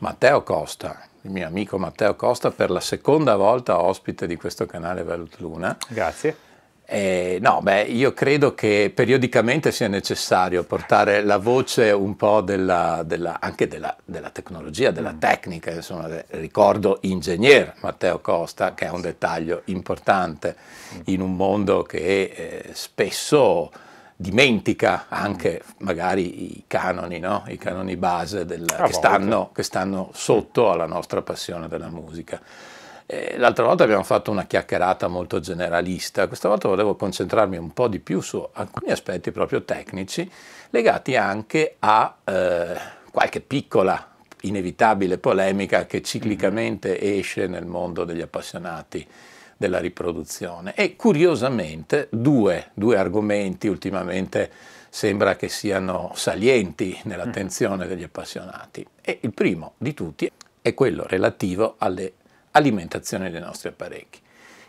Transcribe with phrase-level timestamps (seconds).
[0.00, 5.02] Matteo Costa, il mio amico Matteo Costa, per la seconda volta ospite di questo canale
[5.02, 5.76] Velut Luna.
[5.88, 6.48] Grazie.
[6.86, 13.02] Eh, no, beh, io credo che periodicamente sia necessario portare la voce un po' della,
[13.04, 15.18] della, anche della, della, tecnologia, della mm.
[15.18, 15.70] tecnica.
[15.70, 20.56] Insomma, ricordo ingegner Matteo Costa, che è un dettaglio importante
[20.94, 21.00] mm.
[21.04, 23.70] in un mondo che eh, spesso
[24.20, 27.44] dimentica anche magari i canoni, no?
[27.46, 32.38] i canoni base del, che, stanno, che, stanno, sotto alla nostra passione della musica.
[33.06, 37.88] Eh, l'altra volta abbiamo fatto una chiacchierata molto generalista, questa volta volevo concentrarmi un po'
[37.88, 40.30] di più su alcuni aspetti proprio tecnici
[40.68, 42.78] legati anche a eh,
[43.10, 44.06] qualche piccola
[44.42, 49.06] inevitabile polemica che ciclicamente esce nel mondo degli appassionati
[49.60, 50.72] della riproduzione.
[50.74, 54.50] E curiosamente due, due argomenti ultimamente
[54.88, 58.86] sembra che siano salienti nell'attenzione degli appassionati.
[59.02, 62.14] E il primo di tutti è quello relativo alle
[62.52, 64.18] alimentazioni dei nostri apparecchi.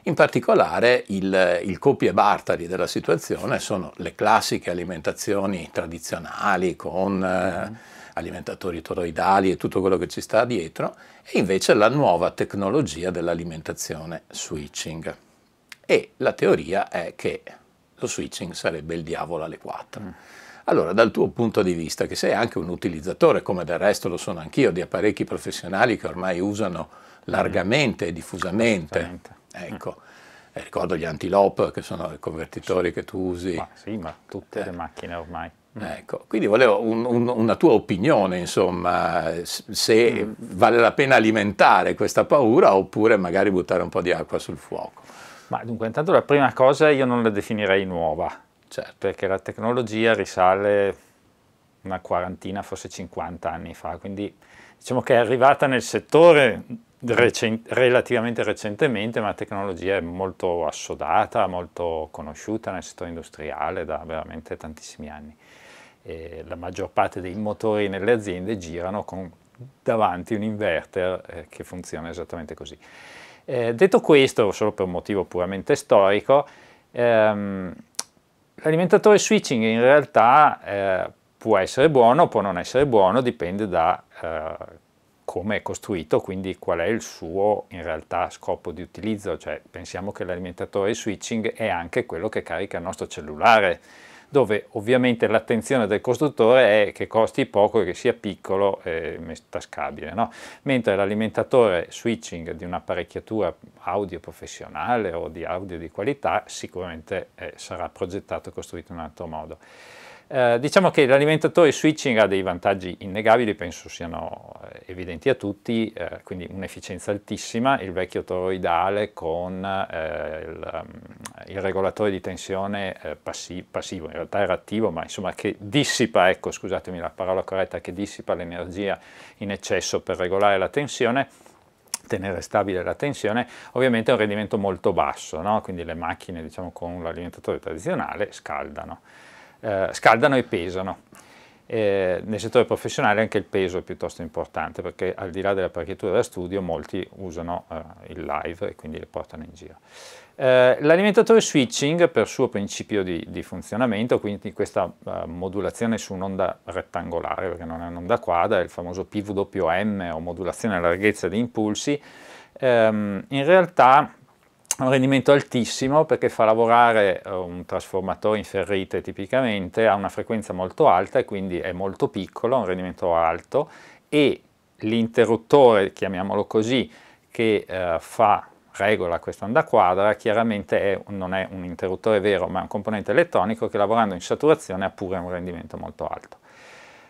[0.03, 7.23] In particolare il, il copia e bartari della situazione sono le classiche alimentazioni tradizionali con
[7.23, 13.11] eh, alimentatori toroidali e tutto quello che ci sta dietro, e invece la nuova tecnologia
[13.11, 15.16] dell'alimentazione switching.
[15.86, 17.44] E la teoria è che
[17.95, 20.02] lo switching sarebbe il diavolo alle quattro.
[20.02, 20.10] Mm.
[20.66, 24.17] Allora, dal tuo punto di vista, che sei anche un utilizzatore, come del resto lo
[24.17, 26.89] sono anch'io, di apparecchi professionali che ormai usano
[27.26, 29.20] largamente e diffusamente,
[29.52, 30.02] ecco,
[30.54, 33.55] eh, ricordo gli antilope che sono i convertitori che tu usi.
[33.55, 34.66] Ma sì, ma tutte eh.
[34.66, 35.49] le macchine ormai.
[35.80, 35.83] Mm.
[35.83, 40.33] Ecco, quindi volevo un, un, una tua opinione, insomma, se mm.
[40.37, 45.02] vale la pena alimentare questa paura oppure magari buttare un po' di acqua sul fuoco.
[45.48, 48.30] Ma dunque, intanto la prima cosa io non la definirei nuova,
[48.67, 48.93] certo.
[48.98, 50.95] perché la tecnologia risale
[51.83, 54.33] una quarantina, forse 50 anni fa, quindi
[54.77, 56.64] diciamo che è arrivata nel settore
[57.05, 64.04] recent, relativamente recentemente, ma la tecnologia è molto assodata, molto conosciuta nel settore industriale da
[64.05, 65.36] veramente tantissimi anni
[66.04, 69.32] eh, la maggior parte dei motori nelle aziende girano con
[69.84, 72.78] davanti un inverter eh, che funziona esattamente così.
[73.45, 76.48] Eh, detto questo, solo per un motivo puramente storico,
[76.92, 77.73] ehm,
[78.56, 84.56] l'alimentatore switching in realtà eh, può essere buono può non essere buono, dipende da eh,
[85.26, 90.11] come è costruito, quindi qual è il suo in realtà scopo di utilizzo, cioè pensiamo
[90.11, 93.80] che l'alimentatore switching è anche quello che carica il nostro cellulare,
[94.31, 99.19] dove ovviamente l'attenzione del costruttore è che costi poco e che sia piccolo e
[99.49, 100.31] tascabile, no?
[100.61, 107.89] mentre l'alimentatore switching di un'apparecchiatura audio professionale o di audio di qualità sicuramente eh, sarà
[107.89, 109.58] progettato e costruito in un altro modo.
[110.33, 115.92] Eh, diciamo che l'alimentatore switching ha dei vantaggi innegabili, penso siano eh, evidenti a tutti,
[115.92, 120.87] eh, quindi un'efficienza altissima, il vecchio toroidale con eh, il, um,
[121.47, 126.30] il, regolatore di tensione eh, passi passivo, in realtà era attivo, ma insomma che dissipa,
[126.30, 128.98] ecco scusatemi la parola corretta, che dissipa l'energia
[129.39, 131.27] in eccesso per regolare la tensione,
[132.07, 135.60] tenere stabile la tensione, ovviamente è un rendimento molto basso, no?
[135.60, 139.01] quindi le macchine diciamo, con l'alimentatore tradizionale scaldano
[139.62, 141.10] eh, scaldano e pesano.
[141.66, 146.12] Eh, nel settore professionale anche il peso è piuttosto importante perché al di là dell'apparecchiatura
[146.12, 149.78] da studio molti usano eh, il live e quindi le portano in giro.
[150.36, 156.62] Eh, l'alimentatore switching per suo principio di, di funzionamento, quindi questa uh, modulazione su un'onda
[156.63, 161.38] rettangolare perché non è un'onda quadra, è il famoso PWM o modulazione a larghezza di
[161.38, 162.02] impulsi,
[162.54, 164.16] ehm, in realtà
[164.83, 170.54] un rendimento altissimo perché fa lavorare eh, un trasformatore in ferrite tipicamente a una frequenza
[170.54, 173.69] molto alta e quindi è molto piccolo, un rendimento alto
[174.10, 174.42] e
[174.78, 176.92] l'interruttore, chiamiamolo così,
[177.30, 182.60] che eh, fa regola questa onda quadra, chiaramente è, non è un interruttore vero ma
[182.60, 186.38] è un componente elettronico che lavorando in saturazione ha pure un rendimento molto alto.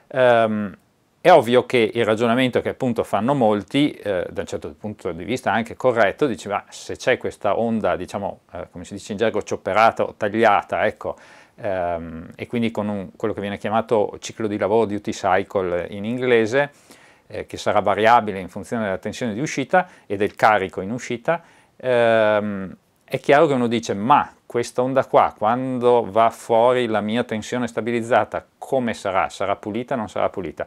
[0.08, 0.76] Um,
[1.22, 5.24] è ovvio che il ragionamento che appunto fanno molti, eh, da un certo punto di
[5.24, 9.20] vista anche corretto, dice ma se c'è questa onda, diciamo, eh, come si dice in
[9.20, 11.16] gergo, ciopperata o tagliata, ecco,
[11.58, 16.06] ehm, e quindi con un, quello che viene chiamato ciclo di lavoro duty cycle in
[16.06, 16.72] inglese,
[17.28, 21.44] eh, che sarà variabile in funzione della tensione di uscita e del carico in uscita,
[21.78, 22.76] ehm,
[23.12, 27.68] è chiaro che uno dice ma questa onda qua quando va fuori la mia tensione
[27.68, 29.28] stabilizzata come sarà?
[29.28, 30.66] Sarà pulita o non sarà pulita?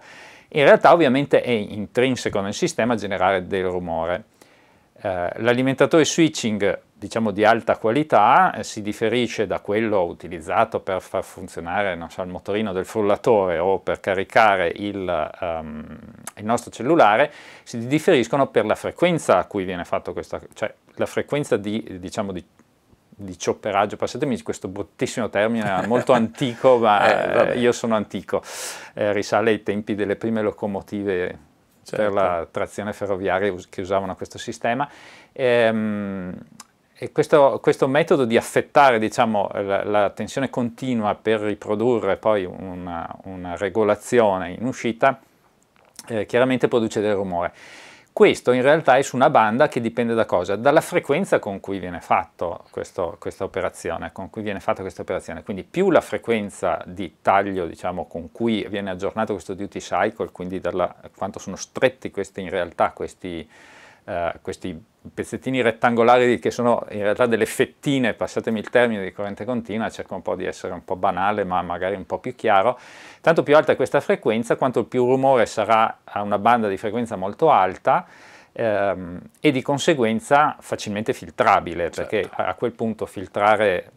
[0.49, 4.25] In realtà ovviamente è intrinseco nel sistema generare del rumore.
[5.01, 11.25] Eh, l'alimentatore switching diciamo di alta qualità eh, si differisce da quello utilizzato per far
[11.25, 15.99] funzionare so, il motorino del frullatore o per caricare il, um,
[16.37, 17.33] il, nostro cellulare,
[17.63, 22.33] si differiscono per la frequenza a cui viene fatto questo, cioè la frequenza di, diciamo,
[22.33, 22.45] di
[23.17, 28.43] di ciopperaggio, passatemi questo bruttissimo termine, molto antico, ma eh, io sono antico,
[28.95, 31.39] eh, risale ai tempi delle prime locomotive
[31.85, 31.97] certo.
[31.97, 34.89] per la trazione ferroviaria che usavano questo sistema.
[35.33, 36.35] Ehm,
[36.97, 43.13] e questo, questo, metodo di affettare diciamo, la, la, tensione continua per riprodurre poi una,
[43.25, 45.21] una regolazione in uscita,
[46.07, 47.53] eh, chiaramente produce del rumore.
[48.15, 50.55] Questo in realtà è su una banda che dipende da cosa?
[50.55, 55.43] Dalla frequenza con cui viene fatta questa operazione, con cui viene fatta questa operazione.
[55.43, 60.61] Quindi più la frequenza di taglio, diciamo, con cui viene aggiornato questo duty cycle, quindi
[60.61, 63.51] dalla, quanto sono stretti questi in realtà questi,
[64.05, 64.81] uh, questi
[65.13, 70.15] pezzettini rettangolari che sono in realtà delle fettine, passatemi il termine, di corrente continua, cerco
[70.15, 72.79] un po' di essere un po' banale ma magari un po' più chiaro,
[73.21, 77.17] tanto più alta è questa frequenza, quanto più rumore sarà a una banda di frequenza
[77.17, 78.07] molto alta
[78.53, 82.11] ehm, e di conseguenza facilmente filtrabile, certo.
[82.11, 83.91] perché a quel punto filtrare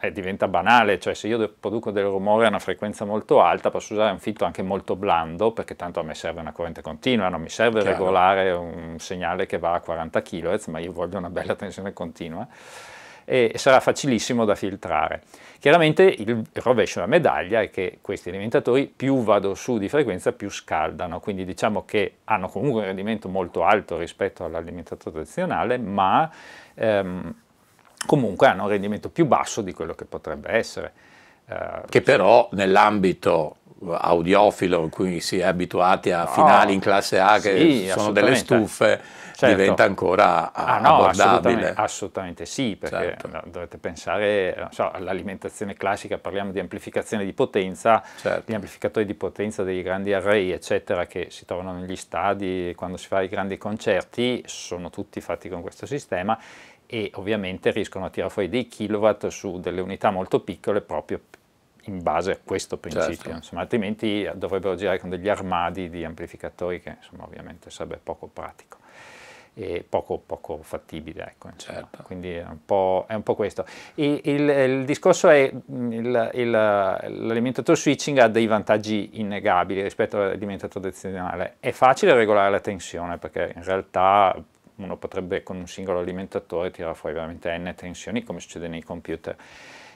[0.00, 3.92] eh, diventa banale, cioè se io produco del rumore a una frequenza molto alta posso
[3.92, 7.42] usare un filtro anche molto blando perché tanto a me serve una corrente continua, non
[7.42, 7.96] mi serve Chiaro.
[7.96, 12.46] regolare un segnale che va a 40 kHz, ma io voglio una bella tensione continua
[13.24, 15.22] e sarà facilissimo da filtrare.
[15.60, 20.50] Chiaramente il rovescio della medaglia è che questi alimentatori più vado su di frequenza più
[20.50, 26.28] scaldano, quindi diciamo che hanno comunque un rendimento molto alto rispetto all'alimentatore tradizionale, ma
[26.74, 27.34] ehm,
[28.06, 30.92] comunque hanno un rendimento più basso di quello che potrebbe essere.
[31.46, 33.56] Eh, che però nell'ambito
[33.88, 38.34] audiofilo in cui si è abituati a finali in classe A che sì, sono delle
[38.34, 39.00] stufe
[39.40, 39.56] certo.
[39.56, 41.22] diventa ancora ah, no, abbordabile.
[41.22, 43.42] Assolutamente, assolutamente sì, perché certo.
[43.46, 48.50] dovete pensare so, all'alimentazione classica, parliamo di amplificazione di potenza, certo.
[48.50, 53.06] gli amplificatori di potenza dei grandi array, eccetera, che si trovano negli stadi quando si
[53.06, 56.38] fa i grandi concerti, sono tutti fatti con questo sistema
[56.92, 61.20] e ovviamente riescono a tirare fuori dei kilowatt su delle unità molto piccole proprio
[61.84, 63.30] in base a questo principio, certo.
[63.30, 68.78] insomma, altrimenti dovrebbero girare con degli armadi di amplificatori che insomma, ovviamente sarebbe poco pratico
[69.54, 72.02] e poco, poco fattibile, ecco, certo.
[72.02, 72.58] quindi è un,
[73.06, 73.64] è un, po', questo.
[73.94, 81.70] E il, il discorso è l'alimentatore switching ha dei vantaggi innegabili rispetto all'alimentatore tradizionale, è
[81.70, 84.34] facile regolare la tensione perché in realtà
[84.84, 89.36] uno potrebbe con un singolo alimentatore tirare fuori veramente n tensioni come succede nei computer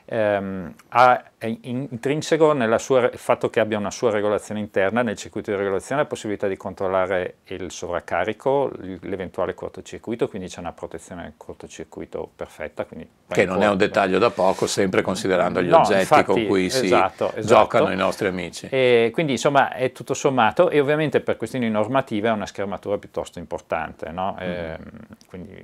[0.07, 6.03] ehm, ha intrinseco nel fatto che abbia una sua regolazione interna nel circuito di regolazione
[6.03, 8.71] la possibilità di controllare il sovraccarico,
[9.01, 12.87] l'eventuale cortocircuito, quindi c'è una protezione del cortocircuito perfetta.
[13.29, 16.71] Che non è un dettaglio da poco, sempre considerando gli no, oggetti infatti, con cui
[16.71, 17.47] si esatto, esatto.
[17.47, 18.69] giocano i nostri amici.
[18.71, 23.39] E quindi insomma è tutto sommato e ovviamente per questioni normative è una schermatura piuttosto
[23.39, 24.11] importante.
[24.11, 24.37] No?
[24.41, 24.43] Mm.
[24.43, 24.79] Eh,
[25.27, 25.63] quindi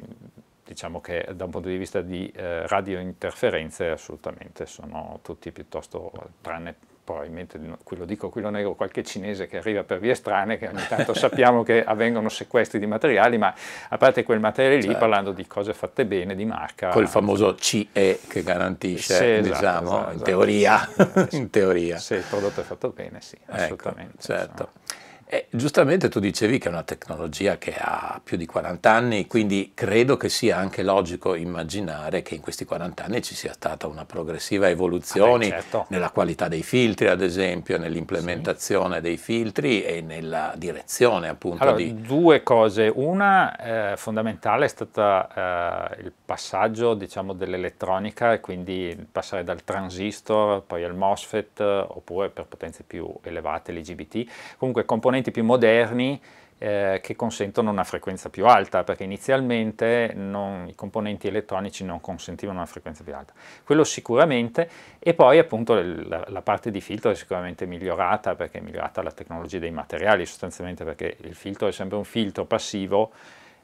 [0.71, 6.77] diciamo che da un punto di vista di eh, radiointerferenze assolutamente sono tutti piuttosto, tranne
[7.03, 10.69] probabilmente, qui lo dico, qui lo nego, qualche cinese che arriva per vie strane, che
[10.69, 13.53] ogni tanto sappiamo che avvengono sequestri di materiali, ma
[13.89, 14.99] a parte quel materiale lì, certo.
[14.99, 16.91] parlando di cose fatte bene, di marca.
[16.91, 21.37] Quel famoso CE che garantisce, sì, esatto, diciamo, esatto, in, teoria, esatto.
[21.37, 21.99] in teoria.
[21.99, 24.13] Se il prodotto è fatto bene, sì, ecco, assolutamente.
[24.13, 24.69] Ecco, certo.
[24.73, 25.00] Insomma.
[25.33, 29.71] Eh, giustamente tu dicevi che è una tecnologia che ha più di 40 anni, quindi
[29.75, 34.05] credo che sia anche logico immaginare che in questi 40 anni ci sia stata una
[34.05, 35.85] progressiva evoluzione ah beh, certo.
[35.91, 39.01] nella qualità dei filtri, ad esempio, nell'implementazione sì.
[39.03, 42.01] dei filtri e nella direzione appunto allora, di...
[42.01, 49.63] Due cose, una eh, fondamentale è stata eh, il passaggio diciamo, dell'elettronica, quindi passare dal
[49.63, 56.19] transistor poi al MOSFET oppure per potenze più elevate l'IGBT, comunque componenti più moderni
[56.63, 62.59] eh, che consentono una frequenza più alta, perché inizialmente non, i componenti elettronici non consentivano
[62.59, 63.33] una frequenza più alta.
[63.65, 68.61] Quello sicuramente, e poi appunto la, la, parte di filtro è sicuramente migliorata, perché è
[68.61, 73.11] migliorata la tecnologia dei materiali sostanzialmente, perché il filtro è sempre un filtro passivo,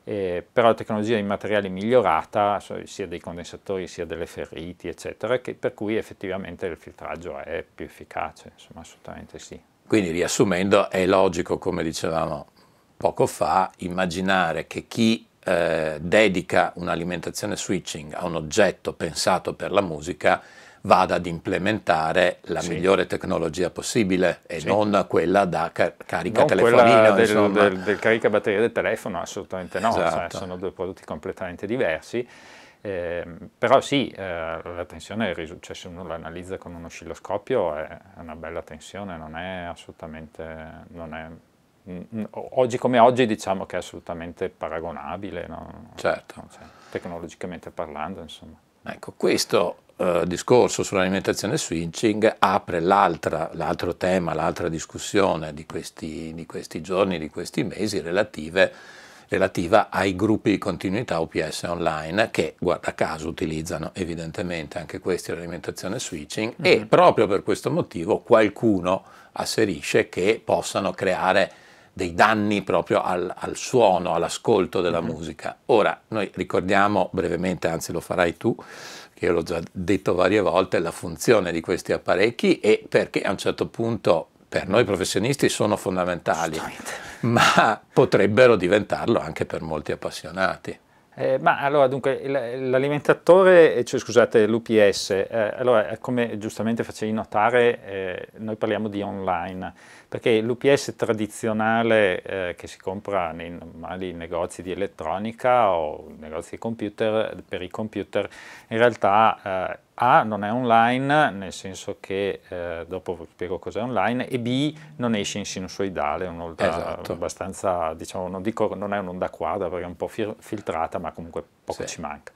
[0.04, 5.38] eh, però la tecnologia dei materiali è migliorata, sia dei condensatori sia delle ferriti, eccetera,
[5.40, 9.60] che, per cui effettivamente il filtraggio è più efficace, insomma assolutamente sì.
[9.86, 12.48] Quindi riassumendo è logico, come dicevamo
[12.96, 19.80] poco fa, immaginare che chi eh, dedica un'alimentazione switching a un oggetto pensato per la
[19.80, 20.42] musica
[20.82, 22.70] vada ad implementare la sì.
[22.70, 24.66] migliore tecnologia possibile e sì.
[24.66, 27.12] non quella da car carica non telefonino.
[27.12, 30.30] Del, del, del carica batteria del telefono, assolutamente no, esatto.
[30.30, 32.26] cioè, sono due prodotti completamente diversi.
[32.86, 33.26] Eh,
[33.58, 38.36] però sì, eh, la tensione, cioè se uno la analizza con un oscilloscopio è una
[38.36, 41.28] bella tensione, non è assolutamente, non è
[42.30, 45.90] oggi come oggi diciamo che è assolutamente paragonabile, no?
[45.96, 46.44] certo.
[46.52, 48.20] cioè, tecnologicamente parlando.
[48.20, 48.56] Insomma.
[48.84, 56.80] Ecco, questo eh, discorso sull'alimentazione switching apre l'altro tema, l'altra discussione di questi, di questi,
[56.82, 58.72] giorni, di questi mesi relative,
[59.28, 65.98] relativa ai gruppi di continuità UPS online che, guarda caso, utilizzano evidentemente anche questi l'alimentazione
[65.98, 66.66] switching mm -hmm.
[66.66, 71.52] e proprio per questo motivo qualcuno asserisce che possano creare
[71.96, 75.10] dei danni proprio al, al suono, all'ascolto della mm-hmm.
[75.10, 75.56] musica.
[75.66, 78.54] Ora, noi ricordiamo brevemente, anzi lo farai tu,
[79.14, 83.30] che io l'ho già detto varie volte, la funzione di questi apparecchi e perché a
[83.30, 86.60] un certo punto per noi professionisti sono fondamentali,
[87.20, 90.78] ma potrebbero diventarlo anche per molti appassionati.
[91.18, 98.28] Eh, ma allora, dunque, l'alimentatore, cioè scusate, l'UPS, eh, allora, come giustamente facevi notare, eh,
[98.36, 99.72] noi parliamo di online
[100.08, 106.58] perché l'UPS tradizionale eh, che si compra nei normali negozi di elettronica o negozi di
[106.58, 108.28] computer, per i computer,
[108.68, 113.80] in realtà eh, A non è online, nel senso che eh, dopo vi spiego cos'è
[113.80, 117.12] online, e B non esce in sinusoidale, è un'onda esatto.
[117.12, 121.42] abbastanza, diciamo, non dico non è un'onda quadra perché è un po' filtrata, ma comunque
[121.64, 121.94] poco sì.
[121.94, 122.32] ci manca.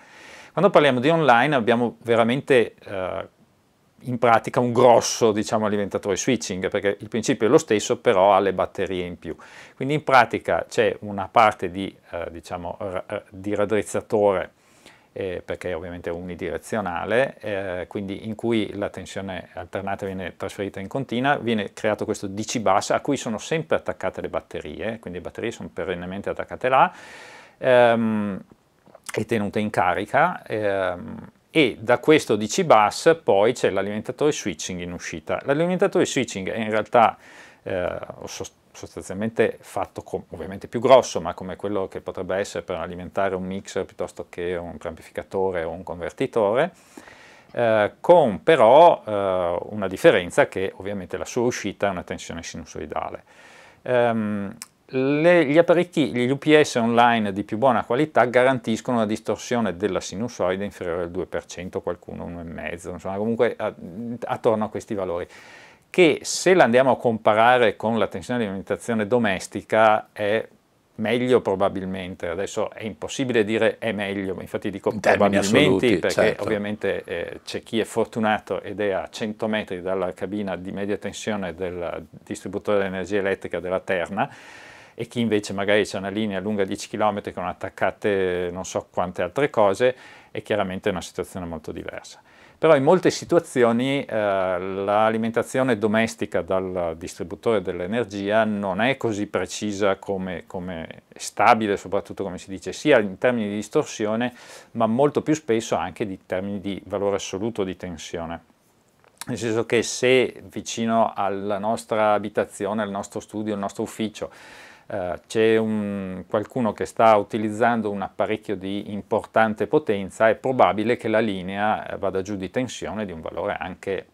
[0.52, 3.29] Quando parliamo di online abbiamo veramente eh,
[4.05, 8.40] in pratica un grosso diciamo, alimentatore switching, perché il principio è lo stesso, però ha
[8.40, 9.37] le batterie in più.
[9.76, 12.79] Quindi in pratica c'è una parte di, eh, diciamo,
[13.29, 14.52] di raddrizzatore,
[15.12, 21.37] eh, perché ovviamente unidirezionale, eh, quindi in cui la tensione alternata viene trasferita in continua,
[21.37, 25.50] viene creato questo DC bus a cui sono sempre attaccate le batterie, quindi le batterie
[25.50, 26.93] sono perennemente attaccate là
[27.59, 28.40] ehm,
[29.12, 30.43] e tenute in carica.
[30.47, 35.40] Ehm, e da questo DC bus poi c'è l'alimentatore switching in uscita.
[35.45, 37.19] L'alimentatore switching è in realtà
[37.64, 37.99] eh,
[38.73, 43.45] sostanzialmente fatto com- ovviamente più grosso, ma come quello che potrebbe essere per alimentare un
[43.45, 46.73] mixer piuttosto che un preamplificatore o un convertitore,
[47.53, 53.25] eh, con però eh, una differenza che ovviamente la sua uscita è una tensione sinusoidale.
[53.83, 54.55] Um,
[54.93, 60.65] le, gli apparecchi, gli UPS online di più buona qualità garantiscono una distorsione della sinusoide
[60.65, 63.57] inferiore al 2%, qualcuno 1,5%, insomma comunque
[64.25, 65.27] attorno a questi valori,
[65.90, 70.47] che se la andiamo a comparare con la tensione di alimentazione domestica è
[70.97, 76.42] meglio probabilmente, adesso è impossibile dire è meglio, infatti dico probabilmente perché certo.
[76.42, 80.97] ovviamente eh, c'è chi è fortunato ed è a 100 metri dalla cabina di media
[80.99, 84.30] tensione del distributore di energia elettrica della Terna,
[84.94, 89.23] e chi invece magari c'è una linea lunga 10 km con attaccate non so quante
[89.23, 89.97] altre cose,
[90.30, 92.20] è chiaramente una situazione molto diversa.
[92.61, 100.45] Però in molte situazioni eh, l'alimentazione domestica dal distributore dell'energia non è così precisa come,
[100.47, 104.35] come stabile, soprattutto come si dice, sia in termini di distorsione,
[104.73, 108.43] ma molto più spesso anche in termini di valore assoluto di tensione.
[109.29, 114.31] Nel senso che se vicino alla nostra abitazione, al nostro studio, al nostro ufficio
[114.92, 121.06] eh, c'è un, qualcuno che sta utilizzando un apparecchio di importante potenza, è probabile che
[121.06, 124.06] la linea eh, vada giù di tensione di un valore anche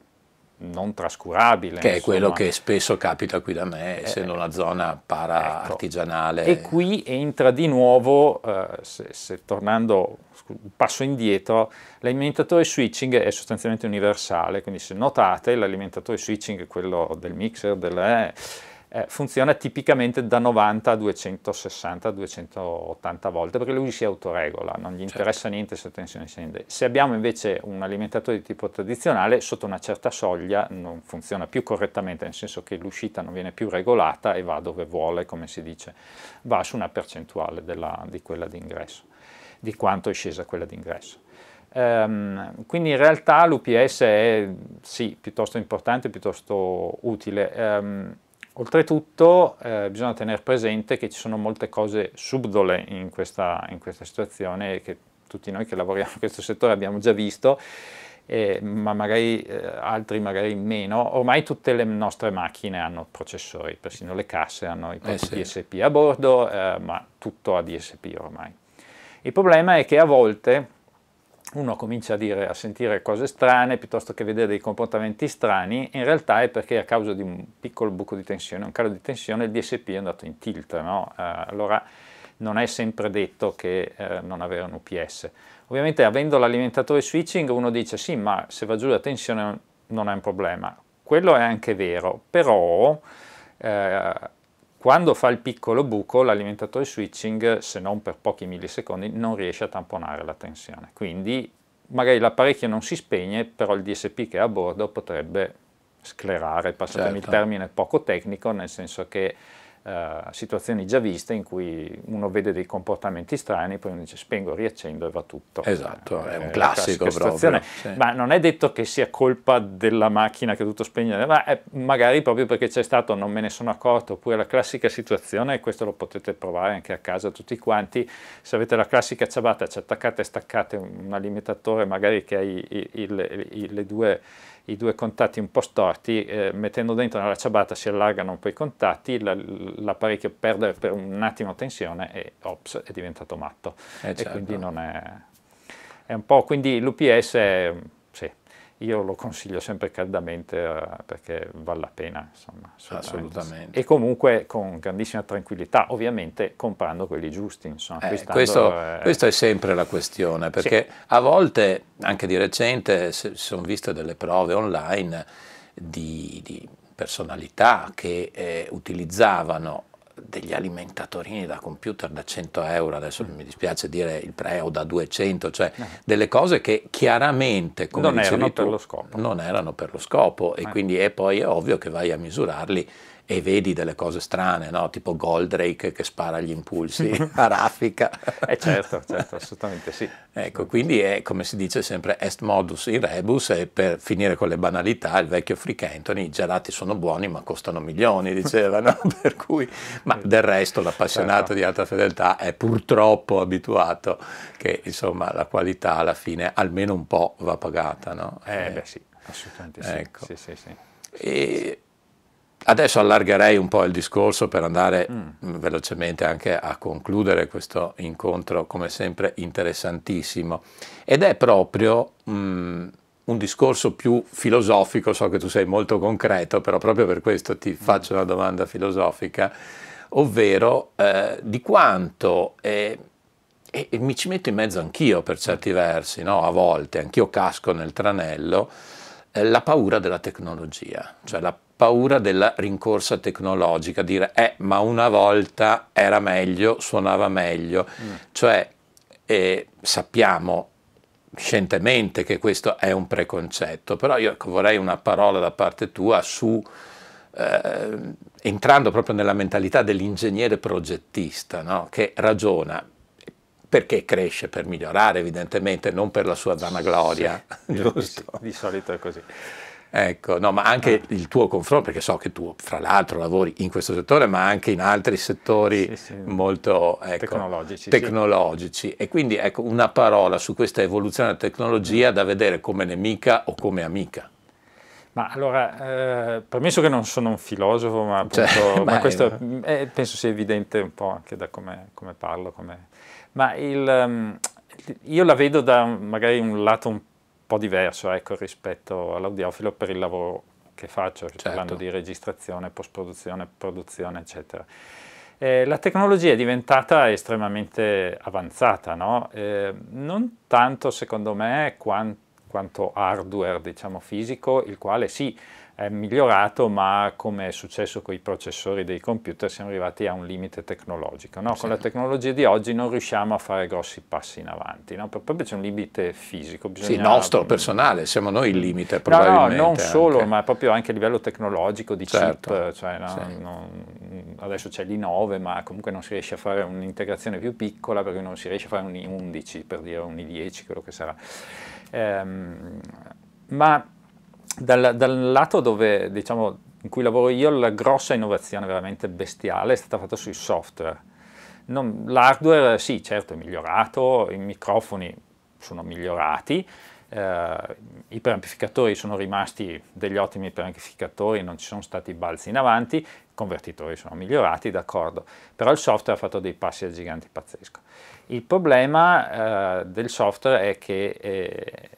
[0.59, 1.81] non trascurabile.
[1.81, 1.97] Che insomma.
[1.97, 6.45] è quello che spesso capita qui da me, essendo eh, una zona para-artigianale.
[6.45, 6.51] Ecco.
[6.51, 10.19] E qui entra di nuovo, eh, se, se, tornando
[10.49, 17.33] un passo indietro, l'alimentatore switching è sostanzialmente universale, quindi se notate l'alimentatore switching, quello del
[17.33, 18.33] mixer, del,
[18.89, 25.01] eh, funziona tipicamente da 90 a 260, 280 volte perché lui si autoregola, non gli
[25.01, 25.19] certo.
[25.19, 26.65] interessa niente se la tensione scende.
[26.67, 31.63] Se abbiamo invece un alimentatore di tipo tradizionale, sotto una certa soglia non funziona più
[31.63, 35.63] correttamente, nel senso che l'uscita non viene più regolata e va dove vuole, come si
[35.63, 35.95] dice,
[36.43, 39.03] va su una percentuale della, di quella d'ingresso,
[39.59, 41.25] di quanto è scesa quella d'ingresso.
[41.77, 44.49] Um, quindi in realtà l'UPS è
[44.81, 48.15] sì, piuttosto importante, piuttosto utile.
[48.59, 54.07] Oltretutto eh, bisogna tenere presente che ci sono molte cose subdole in questa, in questa
[54.07, 54.97] situazione che
[55.27, 57.61] tutti noi che lavoriamo in questo settore abbiamo già visto,
[58.25, 61.17] eh, ma magari eh, altri magari meno.
[61.17, 65.61] Ormai tutte le nostre macchine hanno processori, persino le casse hanno i propri eh sì.
[65.61, 68.51] DSP a bordo, eh, ma tutto a DSP ormai.
[69.21, 70.76] Il problema è che a volte
[71.55, 76.05] uno comincia a, dire, a sentire cose strane piuttosto che vedere dei comportamenti strani, in
[76.05, 79.45] realtà è perché a causa di un piccolo buco di tensione, un calo di tensione,
[79.45, 80.79] il DSP è andato in tilt.
[80.81, 81.13] No?
[81.17, 81.83] Eh, allora
[82.39, 85.31] non è sempre detto che eh, non avere un UPS.
[85.69, 90.13] Ovviamente avendo l'alimentatore switching uno dice sì, ma se va giù la tensione non è
[90.13, 90.77] un problema.
[91.03, 93.01] Quello è anche vero, però
[93.57, 94.13] eh,
[94.79, 99.69] quando fa il piccolo buco l'alimentatore switching, se non per pochi millisecondi, non riesce a
[99.69, 100.91] tamponare la tensione.
[100.93, 101.51] Quindi
[101.89, 105.55] magari l'apparecchio non si spegne, però il DSP che è a bordo potrebbe
[106.03, 107.27] sclerare, passatemi certo.
[107.27, 109.35] il termine poco tecnico, nel senso che
[109.87, 114.55] uh, situazioni già viste in cui uno vede dei comportamenti strani, poi uno dice spengo,
[114.55, 115.63] riaccendo e va tutto.
[115.63, 117.61] Esatto, eh, è un classico proprio.
[117.63, 117.89] Sì.
[117.97, 122.23] Ma non è detto che sia colpa della macchina che ha dovuto spegnere, ma magari
[122.23, 125.85] proprio perché c'è stato, non me ne sono accorto, oppure la classica situazione, e questo
[125.85, 128.09] lo potete provare anche a casa tutti quanti,
[128.43, 132.65] se avete la classica ciabatta, ci attaccate e staccate un alimentatore magari che ha i,
[132.69, 134.21] i, i, i le due
[134.67, 138.49] i due contatti un po' storti, eh, mettendo dentro nella ciabatta si allargano un po'
[138.49, 143.75] i contatti, la, l'apparecchio perde per un attimo tensione e ops, è diventato matto.
[144.03, 144.23] Eh certo.
[144.23, 145.03] E quindi non è...
[146.07, 147.75] è un po', quindi l'UPS è,
[148.79, 153.39] io lo consiglio sempre caldamente eh, perché vale la pena, insomma, assolutamente.
[153.39, 153.79] assolutamente.
[153.79, 157.69] E comunque con grandissima tranquillità, ovviamente comprando quelli giusti.
[157.69, 160.97] Insomma, eh, questo, eh, questa è sempre la questione, perché sì.
[161.09, 165.25] a volte, anche di recente, si sono viste delle prove online
[165.73, 169.85] di, di personalità che eh, utilizzavano
[170.21, 174.85] degli alimentatorini da computer da 100 euro, adesso mi dispiace dire il pre o da
[174.85, 175.85] 200, cioè eh.
[176.05, 179.19] delle cose che chiaramente come non erano tu, per lo scopo.
[179.19, 180.69] Non erano per lo scopo e eh.
[180.69, 182.89] quindi è poi è ovvio che vai a misurarli
[183.27, 184.89] e vedi delle cose strane, no?
[184.89, 188.11] tipo Goldrake che spara gli impulsi a raffica.
[188.47, 190.09] eh certo, certo, assolutamente sì.
[190.33, 194.49] Ecco, quindi è come si dice sempre est modus in rebus e per finire con
[194.49, 198.97] le banalità il vecchio Frick Anthony, i gelati sono buoni ma costano milioni, diceva, no?
[199.21, 199.69] per cui,
[200.05, 201.55] ma del resto l'appassionato certo.
[201.55, 204.19] di alta fedeltà è purtroppo abituato
[204.57, 208.41] che insomma la qualità alla fine almeno un po' va pagata, no?
[208.45, 209.91] Eh, eh beh sì, assolutamente sì.
[209.91, 210.25] Ecco.
[210.27, 210.77] sì, sì, sì.
[211.19, 211.81] E
[212.69, 215.29] Adesso allargherei un po' il discorso per andare mm.
[215.59, 220.63] velocemente anche a concludere questo incontro, come sempre interessantissimo.
[221.05, 222.89] Ed è proprio mm,
[223.25, 227.71] un discorso più filosofico, so che tu sei molto concreto, però proprio per questo ti
[227.71, 227.85] mm.
[227.85, 229.53] faccio una domanda filosofica,
[230.11, 232.55] ovvero eh, di quanto...
[232.61, 232.99] Eh,
[233.71, 236.43] e, e, mi ci metto in mezzo anch'io per certi versi, no?
[236.43, 238.71] a volte, anch'io casco nel tranello,
[239.31, 245.09] eh, la paura della tecnologia, cioè la paura della rincorsa tecnologica, dire eh ma una
[245.09, 248.15] volta era meglio, suonava meglio, mm.
[248.33, 248.69] cioè
[249.27, 250.71] eh, sappiamo
[251.37, 256.63] scientemente che questo è un preconcetto, però io vorrei una parola da parte tua su,
[257.37, 257.99] eh,
[258.43, 261.89] entrando proprio nella mentalità dell'ingegnere progettista, no?
[261.91, 262.85] che ragiona
[263.69, 268.25] perché cresce per migliorare evidentemente, non per la sua vanagloria, sì, giusto?
[268.41, 269.21] Di solito è così.
[269.89, 271.15] Ecco, no, ma anche ah.
[271.15, 274.71] il tuo confronto, perché so che tu fra l'altro lavori in questo settore, ma anche
[274.71, 276.15] in altri settori sì, sì.
[276.25, 277.91] molto ecco, tecnologici.
[277.91, 278.91] tecnologici.
[278.93, 283.55] E quindi ecco una parola su questa evoluzione della tecnologia da vedere come nemica o
[283.55, 284.29] come amica.
[285.13, 289.89] Ma allora, eh, permesso che non sono un filosofo, ma, appunto, cioè, ma questo è,
[289.91, 292.89] penso sia evidente un po' anche da come, come parlo, come...
[293.33, 294.39] ma il, um,
[295.05, 297.16] io la vedo da magari un lato un po'
[297.47, 300.43] po' diverso ecco, rispetto all'audiofilo per il lavoro
[300.75, 301.43] che faccio, certo.
[301.45, 304.65] parlando di registrazione, post-produzione, produzione, eccetera.
[305.39, 309.29] Eh, la tecnologia è diventata estremamente avanzata, no?
[309.33, 315.39] eh, non tanto secondo me quant, quanto hardware diciamo, fisico, il quale sì,
[315.77, 320.25] è migliorato, ma come è successo con i processori dei computer siamo arrivati a un
[320.25, 321.43] limite tecnologico.
[321.43, 321.55] No?
[321.55, 321.61] Sì.
[321.61, 325.09] Con la tecnologia di oggi non riusciamo a fare grossi passi in avanti, no?
[325.09, 326.71] proprio c'è un limite fisico.
[326.71, 326.97] Bisogna...
[326.97, 329.57] Sì, nostro, personale, siamo noi il limite probabilmente.
[329.57, 332.55] No, no non solo, ma proprio anche a livello tecnologico di certo.
[332.55, 333.39] chip, cioè, no, sì.
[333.39, 338.23] non, adesso c'è l'i9, ma comunque non si riesce a fare un'integrazione più piccola perché
[338.23, 341.15] non si riesce a fare un i11, per dire un i10, quello che sarà.
[341.91, 342.81] Ehm,
[343.49, 343.87] ma
[344.59, 349.77] dal, dal lato dove, diciamo, in cui lavoro io, la grossa innovazione veramente bestiale è
[349.77, 351.15] stata fatta sui software.
[351.67, 355.15] L'hardware sì, certo è migliorato, i microfoni
[355.59, 356.67] sono migliorati,
[357.09, 357.77] eh,
[358.09, 363.07] i preamplificatori sono rimasti degli ottimi preamplificatori, non ci sono stati balzi in avanti, i
[363.35, 365.25] convertitori sono migliorati, d'accordo,
[365.57, 367.81] però il software ha fatto dei passi a giganti pazzesco.
[368.27, 371.91] Il problema eh, del software è che eh,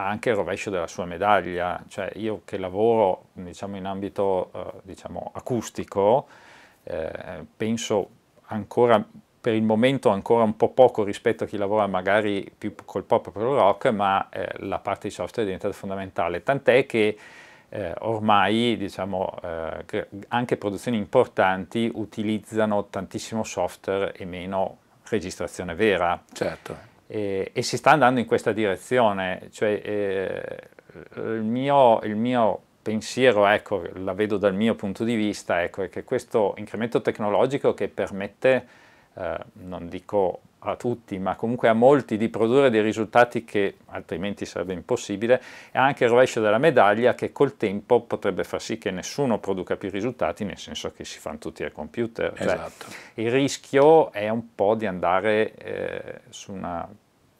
[0.00, 4.80] ha anche il rovescio della sua medaglia, cioè io che lavoro diciamo, in ambito eh,
[4.82, 6.28] diciamo, acustico,
[6.84, 8.08] eh, penso
[8.46, 9.04] ancora
[9.40, 13.26] per il momento ancora un po' poco rispetto a chi lavora magari più col pop
[13.26, 17.18] o col rock, ma eh, la parte di software è diventata fondamentale, tant'è che
[17.68, 26.22] eh, ormai diciamo, eh, anche produzioni importanti utilizzano tantissimo software e meno registrazione vera.
[26.32, 30.58] Certo e, e, si sta andando in questa direzione, cioè eh,
[31.16, 35.88] il, mio, il, mio, pensiero, ecco, la vedo dal mio punto di vista, ecco, è
[35.88, 38.66] che questo incremento tecnologico che permette,
[39.14, 44.44] eh, non dico a tutti, ma comunque a molti di produrre dei risultati che altrimenti
[44.44, 45.40] sarebbe impossibile,
[45.70, 49.76] e anche il rovescio della medaglia che col tempo potrebbe far sì che nessuno produca
[49.76, 52.32] più risultati, nel senso che si fanno tutti al computer.
[52.36, 52.86] Cioè, esatto.
[53.14, 56.88] il rischio è un po' di andare eh, su una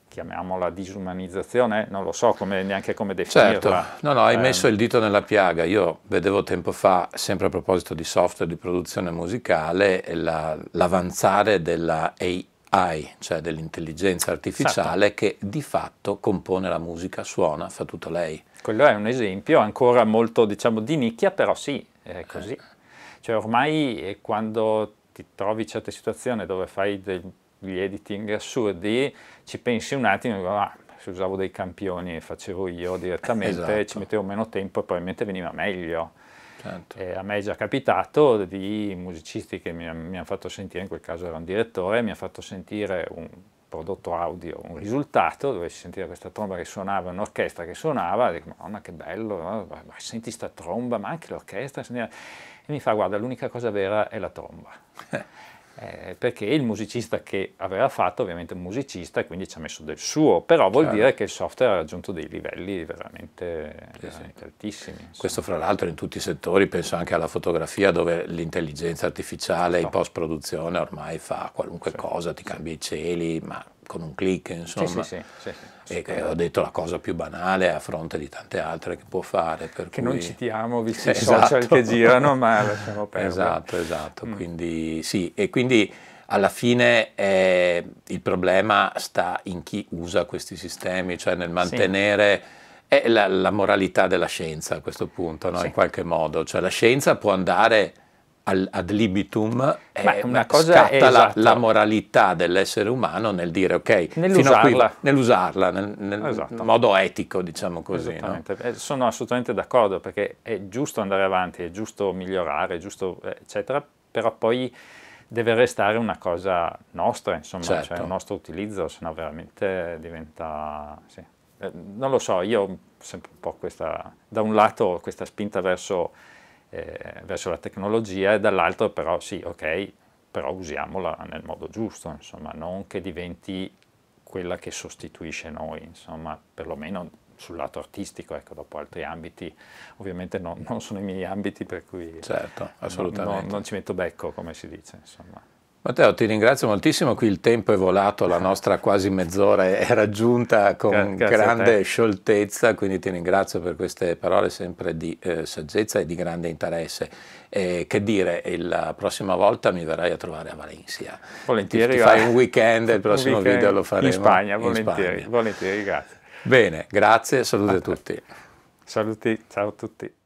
[0.09, 3.61] chiamiamola disumanizzazione, non lo so come, neanche come definirla.
[3.61, 5.65] Certo, no, no, hai eh, messo il dito nella piaga.
[5.65, 12.15] Io vedevo tempo fa, sempre a proposito di software di produzione musicale, la, l'avanzare della
[12.19, 12.47] AI,
[13.19, 15.15] cioè dell'intelligenza artificiale esatto.
[15.15, 18.43] che di fatto compone la musica, suona, fa tutto lei.
[18.63, 22.53] Quello è un esempio ancora molto, diciamo, di nicchia, però sì, è così.
[22.53, 22.77] Eh.
[23.21, 29.59] Cioè ormai eh, quando ti trovi in certe situazioni dove fai degli editing assurdi, ci
[29.59, 33.85] pensi un attimo e dico, ah, se usavo dei campioni e facevo io direttamente, esatto.
[33.85, 36.13] ci mettevo meno tempo e probabilmente veniva meglio.
[36.61, 36.99] Certo.
[37.15, 41.01] a me è già capitato di musicisti che mi, mi hanno fatto sentire, in quel
[41.01, 43.29] caso era un direttore, mi ha fatto sentire un
[43.69, 48.33] prodotto audio, un risultato, dove si sentiva questa tromba che suonava, un'orchestra che suonava, e
[48.35, 49.67] dico, madonna che bello, no?
[49.69, 52.09] ma senti sta tromba, ma anche l'orchestra, e
[52.67, 54.71] mi fa, guarda, l'unica cosa vera è la tromba.
[55.81, 59.61] eh, perché il musicista che aveva fatto ovviamente è un musicista e quindi ci ha
[59.61, 60.99] messo del suo, però vuol Chiaro.
[60.99, 64.45] dire che il software ha raggiunto dei livelli veramente, sì, veramente sì.
[64.45, 64.97] altissimi.
[64.97, 65.17] Insomma.
[65.17, 69.89] Questo fra l'altro in tutti i settori, penso anche alla fotografia dove l'intelligenza artificiale in
[69.89, 71.97] post-produzione ormai fa qualunque sì.
[71.97, 75.03] cosa, ti cambia i cieli, ma con un clic, insomma.
[75.03, 75.51] Sì, sì,
[75.83, 79.23] sì, e ho detto la cosa più banale a fronte di tante altre che può
[79.23, 79.71] fare.
[79.71, 80.03] che cui...
[80.03, 81.45] non citiamo, visto esatto.
[81.45, 83.33] i social che girano, ma lasciamo perdere.
[83.33, 84.27] Esatto, esatto.
[84.27, 84.35] Mm.
[84.35, 85.93] Quindi sì, e quindi
[86.27, 92.43] alla fine eh, il problema sta in chi usa questi sistemi, cioè nel mantenere...
[92.89, 95.63] È la, la, moralità della scienza a questo punto, no?
[95.63, 96.43] in qualche modo.
[96.45, 97.93] Cioè la scienza può andare
[98.71, 104.17] ad libitum eh, una cosa scatta è, la, la, moralità dell'essere umano nel dire ok,
[104.17, 106.65] nell'usarla, qui, nell'usarla nel, nel esatto.
[106.65, 108.17] modo etico, diciamo così.
[108.21, 108.43] No?
[108.61, 113.85] Eh, sono assolutamente d'accordo perché è giusto andare avanti, è giusto migliorare, è giusto, eccetera,
[114.11, 114.75] però poi
[115.27, 117.95] deve restare una cosa nostra, insomma, cioè certo.
[117.95, 120.99] cioè il nostro utilizzo, se no veramente diventa...
[121.07, 121.23] Sì.
[121.61, 125.61] Eh, non lo so, io ho sempre un po' questa, da un lato questa spinta
[125.61, 126.13] verso
[126.71, 129.93] eh, verso la tecnologia e dall'altro però sì, ok,
[130.31, 133.75] però usiamola nel modo giusto, insomma, non che diventi
[134.23, 139.55] quella che sostituisce noi, insomma, perlomeno sul lato artistico, ecco, dopo altri ambiti,
[139.97, 143.43] ovviamente no, non sono i miei ambiti per cui certo, assolutamente.
[143.43, 145.41] Non, non ci metto becco, come si dice, insomma.
[145.89, 150.77] Matteo, ti ringrazio moltissimo, qui il tempo è volato, la nostra quasi mezz'ora è raggiunta
[150.77, 156.05] con Grazie grande scioltezza, quindi ti ringrazio per queste parole sempre di eh, saggezza e
[156.05, 157.09] di grande interesse.
[157.49, 161.19] Eh, che dire, la prossima volta mi verrai a trovare a Valencia.
[161.47, 161.93] Volentieri.
[161.93, 165.21] Ti, ti fai un weekend, il prossimo weekend video lo faremo in Spagna, in volentieri,
[165.21, 165.29] Spagna.
[165.31, 166.17] volentieri, grazie.
[166.43, 168.23] Bene, grazie, saluti a tutti.
[168.85, 170.17] Saluti, ciao a tutti.